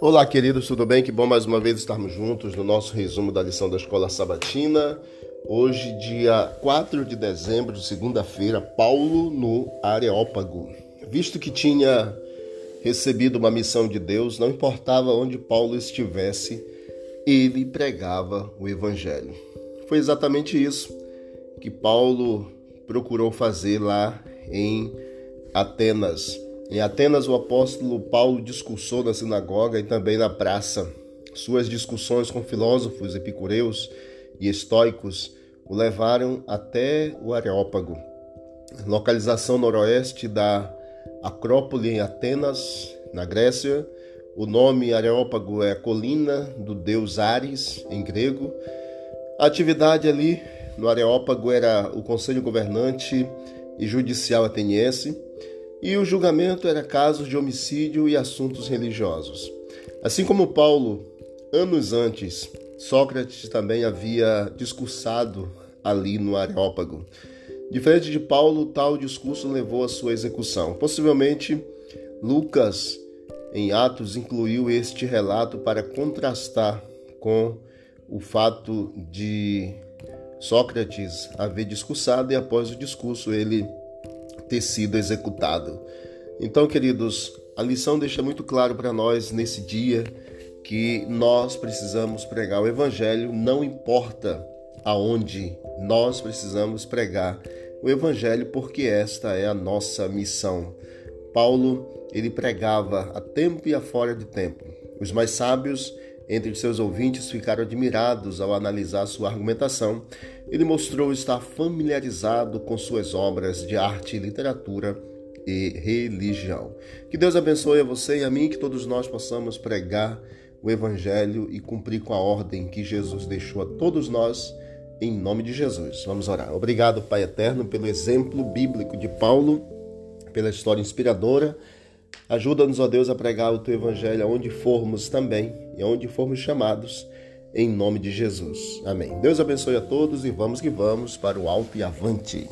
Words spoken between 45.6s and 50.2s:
é a colina do deus Ares, em grego. A atividade